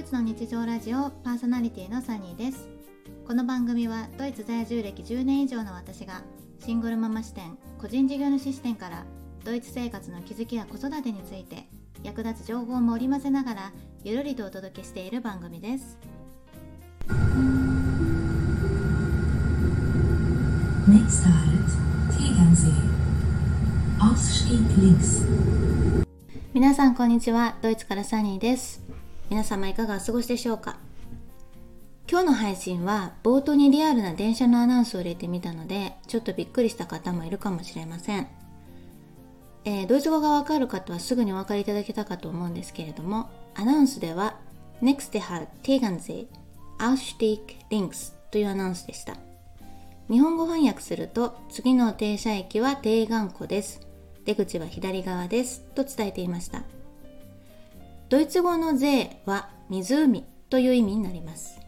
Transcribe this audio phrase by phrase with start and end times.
[0.00, 2.70] イツの日常ラジオパーソナリティのサニーです。
[3.26, 6.22] この番組はドイツ在住歴10年以上の私が
[6.58, 9.04] シングルママ視点個人事業主視点から
[9.44, 11.66] ドイツ生活の気づきや子育てについて
[12.02, 13.72] 役立つ情報も織り交ぜながら
[14.02, 15.98] ゆるりとお届けしている番組です.
[26.54, 27.58] 皆さんこんにちは。
[27.60, 28.89] ドイツからサニーです
[29.30, 30.76] 皆様いかがお過ごしでしょうか？
[32.10, 38.26] 今日の配信は冒頭にリアルな電車のアナウンスを入れてみたのでちょっとびっくりした方もいるかもしれません、
[39.64, 44.34] えー、ドイツ語がわかる方はすぐにお分かりいただけたかと思うんですけれどもアナウンスでは
[44.82, 46.26] Next Halt Tegernsee
[46.80, 47.38] Ausstieg
[47.70, 49.16] links というアナウンスでした。
[50.10, 53.86] 日本語翻訳すると次の停車駅は定岩湖です。
[54.24, 55.60] 出口は左側です。
[55.76, 56.64] と伝えていました。
[58.10, 61.60] ドイツ語の税は湖という意味になります。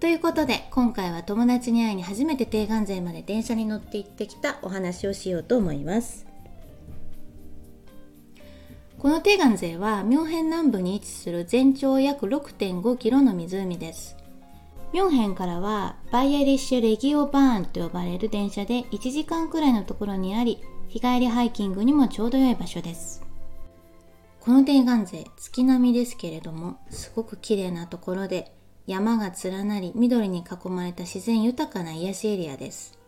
[0.00, 6.26] ということで今回は友達に会いに初めて定岩税まで電車に乗って行ってきたお話をしようと思います。
[8.98, 14.16] この定岩税はミョンヘン南部に位置する全長約6.5キロの湖です。
[14.94, 23.29] ミョンヘンからはバイエリッシュレギオバーンと呼ばれる電車で1時間くらいのところにあり日帰りハイキングにもちょうど良い場所です。
[24.40, 28.52] この定岩勢月並みですけれどもすごく綺麗なところで
[28.86, 32.98] 山が連なり緑に囲まれた自然豊かな癒しエリアです。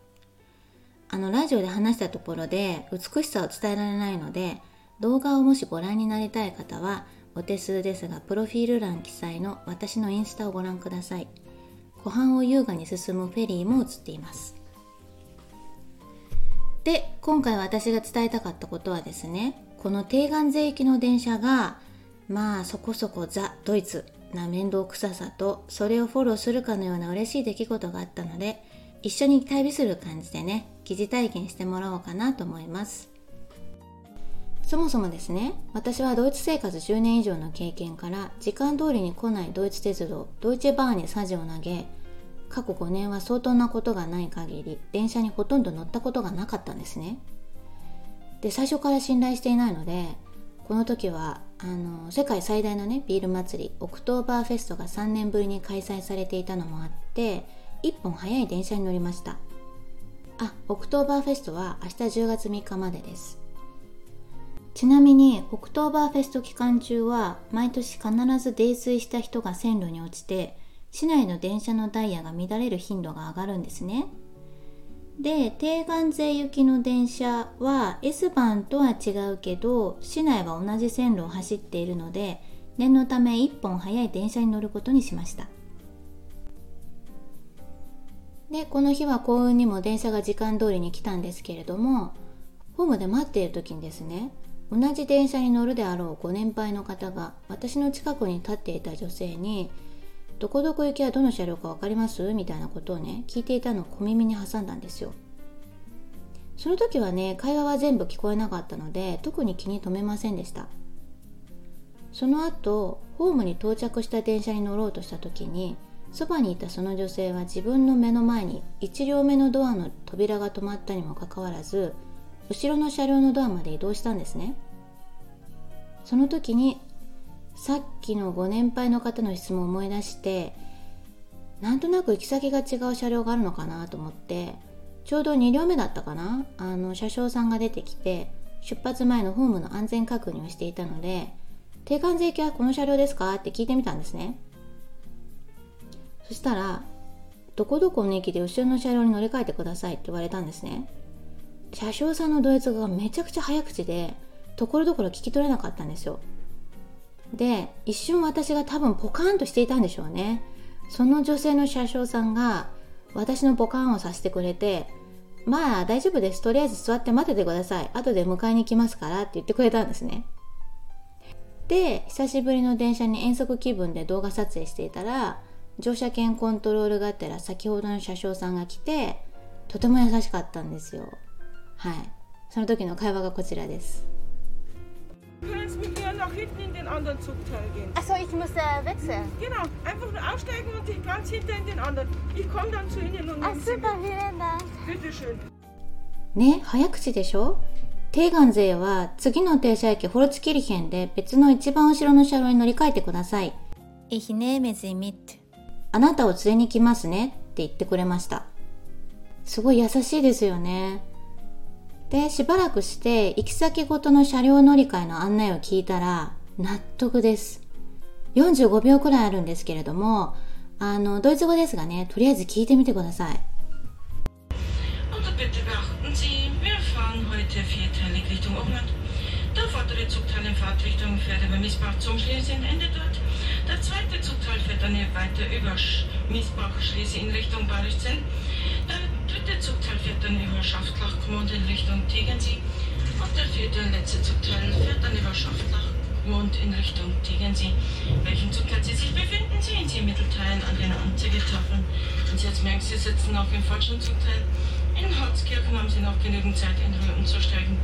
[1.09, 4.61] あのラジオで話したところで美しさを伝えられないので
[4.99, 11.27] 動画をもしご覧になりたい方はお手数ですがプロフィール欄記載の私のインスタをご覧ください。
[12.03, 14.62] 湖畔を優雅に進むフェリーも映っています。
[16.83, 21.77] で今回私が伝えたかったことはですねこの低岩税行きの電車が
[22.27, 28.63] まあそこそこザ・ドイツな面倒くささとそれをフォローするかのような嬉しい出来事があったので
[29.01, 33.09] 一緒に旅する感じでね疑似体験してもらおうかなと思います。
[34.63, 41.85] そもそもですね私はドイツ生活10年以上の経験から時間通りに来ないドイツ鉄道ドイツバーにサジを投げ
[42.53, 47.17] 過去5年は相当なことがない限り電車にほとんど乗ったことがなかったんですね。
[48.41, 50.09] で最初から信頼していないので
[50.67, 57.43] この時はあの世界最大のねビール祭りオクトーバーフェストが3年ぶりに開催されていたのもあって
[57.83, 59.37] 1本早い電車に乗りました。
[60.37, 63.39] あオクトーバーフェストは明日10月3日までです。
[64.75, 70.55] ちなみにオクトーバーフェスト期間中は毎年必ず泥酔した人が線路に落ちて
[70.93, 74.05] 市内の電車のダイヤが乱れる頻度が上がるんですね。
[75.19, 82.41] で低岩税行きの電車は S 番とは違うけど市内は同じ線路を走っているので
[82.77, 85.47] 念のため1本早い電車に乗ることにしました。
[88.51, 92.13] でこの日は幸運にも電車が時間通りに来たんですけれども
[92.77, 94.31] ホームで待っている時にですね
[94.71, 99.71] 同じ電車に乗るであろうご年配の方が私の近くに立っていた女性に
[100.39, 105.13] 「どこどこ行きはどの車両か分かります?」みたいなことをね聞いていたのを小耳に挟んだんですよ。
[106.57, 110.67] その時はね会話は全部聞こえなかったので特に気に留めませんでした
[112.11, 115.75] その後ホームに到着した電車に乗ろうとした時に
[116.11, 121.93] そばにいたその女性は自分の目の前に1両目のドアの扉が止まったにもかかわらず
[122.49, 124.55] 後ろの車両のドアまで移動したんですね
[126.05, 126.79] その時に
[127.63, 130.53] さっきのご年配の方の質問を思い出して
[131.61, 134.55] なんとなく行き先が違う車両があるのかなと思って
[135.05, 136.45] ちょうど2両目だったかな？
[136.57, 138.29] あの車掌さんが出てきて
[138.59, 141.29] 出発前のホームの安全確認をしていたので
[141.85, 144.37] 「定款税金はこの車両ですか?」って聞いてみたんですね。
[146.27, 146.83] そしたら
[147.55, 150.89] 「どこどこの駅で後ろの車両に乗り換えてください」って言われたんですね。
[151.71, 154.13] 車掌さんのドイツ語がめちゃくちゃ早口で
[154.57, 156.19] ところどころ聞き取れなかったんですよ。
[157.33, 160.43] で一瞬私が多分ポカーンとしていたんでしょうね。
[160.89, 162.69] その女性の車掌さんが
[163.15, 164.87] 私のポカンをさせてくれて
[165.45, 166.41] まあ大丈夫です。
[166.41, 167.89] とりあえず座って待っててください。
[167.93, 170.25] 後で迎えに来ますからって言ってくれたんですね。
[171.67, 175.41] で久しぶりの電車に遠足気分で動画撮影していたら
[175.79, 179.17] 乗車券コントロールがてら先ほどの車掌さんが来て
[179.69, 181.07] とても優しかったんですよ。
[181.77, 181.93] はい。
[182.51, 184.05] その時の会話がこちらです。
[186.17, 187.91] Nach hinten in den anderen Zugteil gehen.
[187.95, 189.23] Achso, ich muss äh, wechseln.
[189.39, 192.07] Genau, einfach nur aussteigen und dich ganz hinter in den anderen.
[192.35, 194.11] Ich komme dann zu Ihnen und Ah, nehme Sie super, mit.
[194.11, 194.63] vielen Dank.
[194.87, 195.39] Bitte schön.
[196.35, 197.59] ね早口でしょ
[198.11, 203.53] テーガン勢は次の停車駅ホルツキリヘンで別の一番後ろの車両に乗り換えてください。
[204.09, 205.13] Ich nehme sie mit.
[205.91, 208.45] あなたを連れに来ますねって言ってくれました。
[209.45, 211.01] すごい優しいですよね。
[212.13, 217.59] で、しばらくして行き先ごとの車両乗り換えの案内を聞いたら納得です。
[218.35, 220.35] 45秒くらいあるんですけれども、
[220.77, 223.39] あの、ドイツ語ですがね、とりあえず聞いてみてください。
[225.35, 228.87] bitte beachten Sie, wir fahren heute vierteilig Richtung Oberland.
[229.55, 233.15] Der Zugteil in Fahrtrichtung fährt über Miesbach zum Schlesien, endet dort.
[233.69, 235.75] Der zweite Zugteil fährt dann weiter über
[236.29, 238.17] Miesbach, Schlesien in Richtung Barischzen.
[239.45, 242.59] Der dritte Zugteil fährt dann über Schaftlach, Gmund in Richtung Tegernsee.
[243.19, 245.83] Und der vierte und letzte Zugteil fährt dann über Schaftlach,
[246.23, 247.73] Gmund in Richtung Tegernsee.
[248.23, 251.83] Welchen Zugteil Sie sich befinden, sehen Sie im Mittelteil an den Anzeigetafeln.
[252.31, 254.47] Und Sie jetzt merken, Sie sitzen auch im falschen Zugteil.
[254.95, 257.77] In Holzkirchen haben Sie noch genügend Zeit, in Ruhe umzusteigen.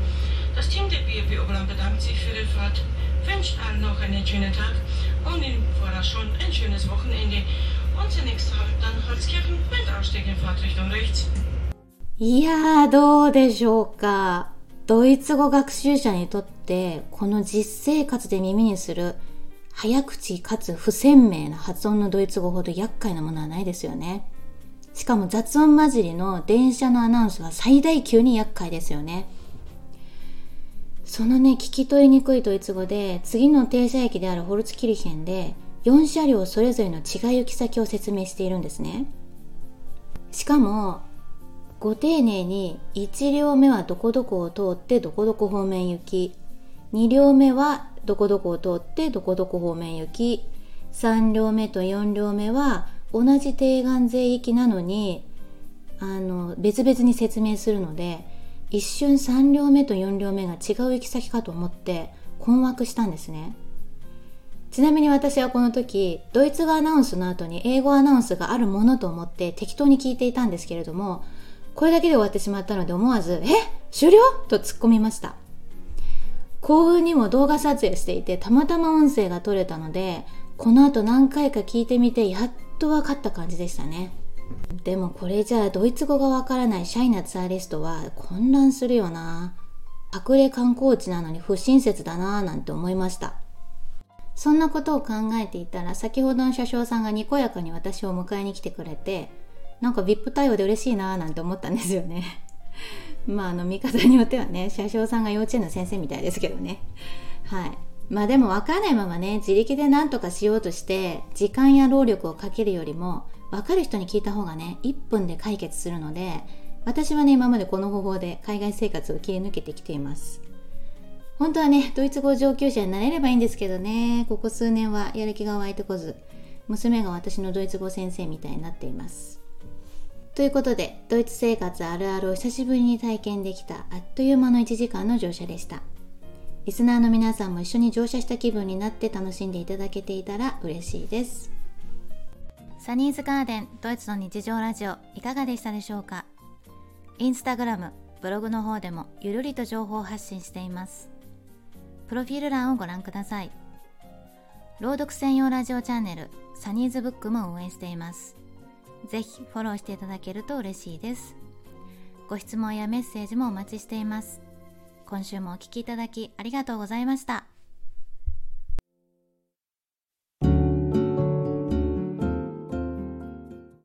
[0.56, 2.82] Das Team der BRB Oberland bedankt sich für die Fahrt,
[3.26, 4.76] wünscht allen noch einen schönen Tag
[5.26, 7.44] und im Voraus schon ein schönes Wochenende.
[8.00, 11.28] Unser nächster Halt dann Holzkirchen mit Ausstieg in Fahrtrichtung rechts.
[12.18, 14.52] いやー、どうでしょうか。
[14.88, 19.16] ドイツ語学習者にとって、この実生活で耳にする
[19.74, 24.26] 早口かつ不鮮明な発音のドイツ語ほど厄介なものはないですよね。
[24.94, 29.28] しかも雑音混じりの電車のアナウンスは最大級に厄介ですよね。
[31.06, 35.54] そのね、聞き取りにくいドイツ語で、次の停車駅であるホルツキリヘンで、
[35.86, 39.06] 4車両それぞれの違い行き先を説明しているんですね。
[40.32, 41.02] しかも、
[41.80, 46.36] ご丁寧に1両目はどこどこを通ってどこどこ方面行き、
[46.94, 50.46] 2両目はどこどこを通ってどこどこ方面行き、
[50.94, 55.26] 3両目と4両目は同じ低眼税域なのに
[56.00, 58.26] あの別々に説明するので
[58.70, 62.10] 一瞬3両目と4両目が違う行き先かと思って
[62.40, 63.56] 困惑したんですね
[64.72, 71.24] ちなみに私はこの時ドイツ語アナウンスの後に英語アナウンスがあるものと思って適当に聞いていたんですけれども
[71.76, 73.48] これだけで終わってしまったので思わず「え？
[73.92, 75.36] 終了?」と突っ込みました。
[76.62, 80.26] 幸運にも動画撮影していてたまたま音声が取れたので
[80.58, 84.12] この後何回か聞いてみてやっと分かった感じでしたね。
[84.84, 89.54] でもこれじゃあドイツ語がわからないシャイなツアーリストは混乱するよな。
[90.14, 93.36] 隠れ観光地なのに不親切だなぁなんて思いました。
[94.40, 99.30] そんなことを考えていたら先ほどの車掌さんがにこやかに私を迎えに来てくれて
[99.82, 102.24] なんか VIP 対応で嬉しいなぁなんて思ったんですよね。
[103.28, 106.80] まああの見方によってはね車掌さんが幼稚園の先生みたいですけどね。
[107.48, 107.78] はい。
[108.10, 116.44] まあでも分かんないままね、自力で何とかしようとして、時間や労力をかけるよりも、分かる人に聞いた方がね、1分で解決するので、
[116.86, 120.42] 私はね、今までこの方法で海外生活を切り抜けてきています。
[121.40, 126.18] 本当はね、ドイツ語上級者になれればいいんですけどね、ここ数年はやる気が湧いてこず、
[126.68, 129.40] 娘が私のドイツ語先生みたいになっています。
[130.36, 135.82] ということで、ドイツ生活あるあるを久しぶりに体験できたあっという間の1時間の乗車でした。
[136.66, 141.52] リスナーの皆さんも一緒に乗車した気分になって楽しんでいただけていたら嬉しいです。
[142.80, 146.26] サニーズガーデンドイツの日常ラジオいかがでしたでしょうか？
[147.18, 151.10] インスタグラムブログの方でもゆるりと情報を発信しています。
[152.10, 153.52] プロフィール欄をご覧ください。
[154.80, 158.36] 朗読専用ラジオチャンネルサニーズブックも運営しています。
[159.08, 161.36] ぜひフォローしていただけると嬉しいです。
[162.28, 164.42] ご質問やメッセージもお待ちしています。
[165.06, 167.49] 今週もお聴きいただきありがとうございました。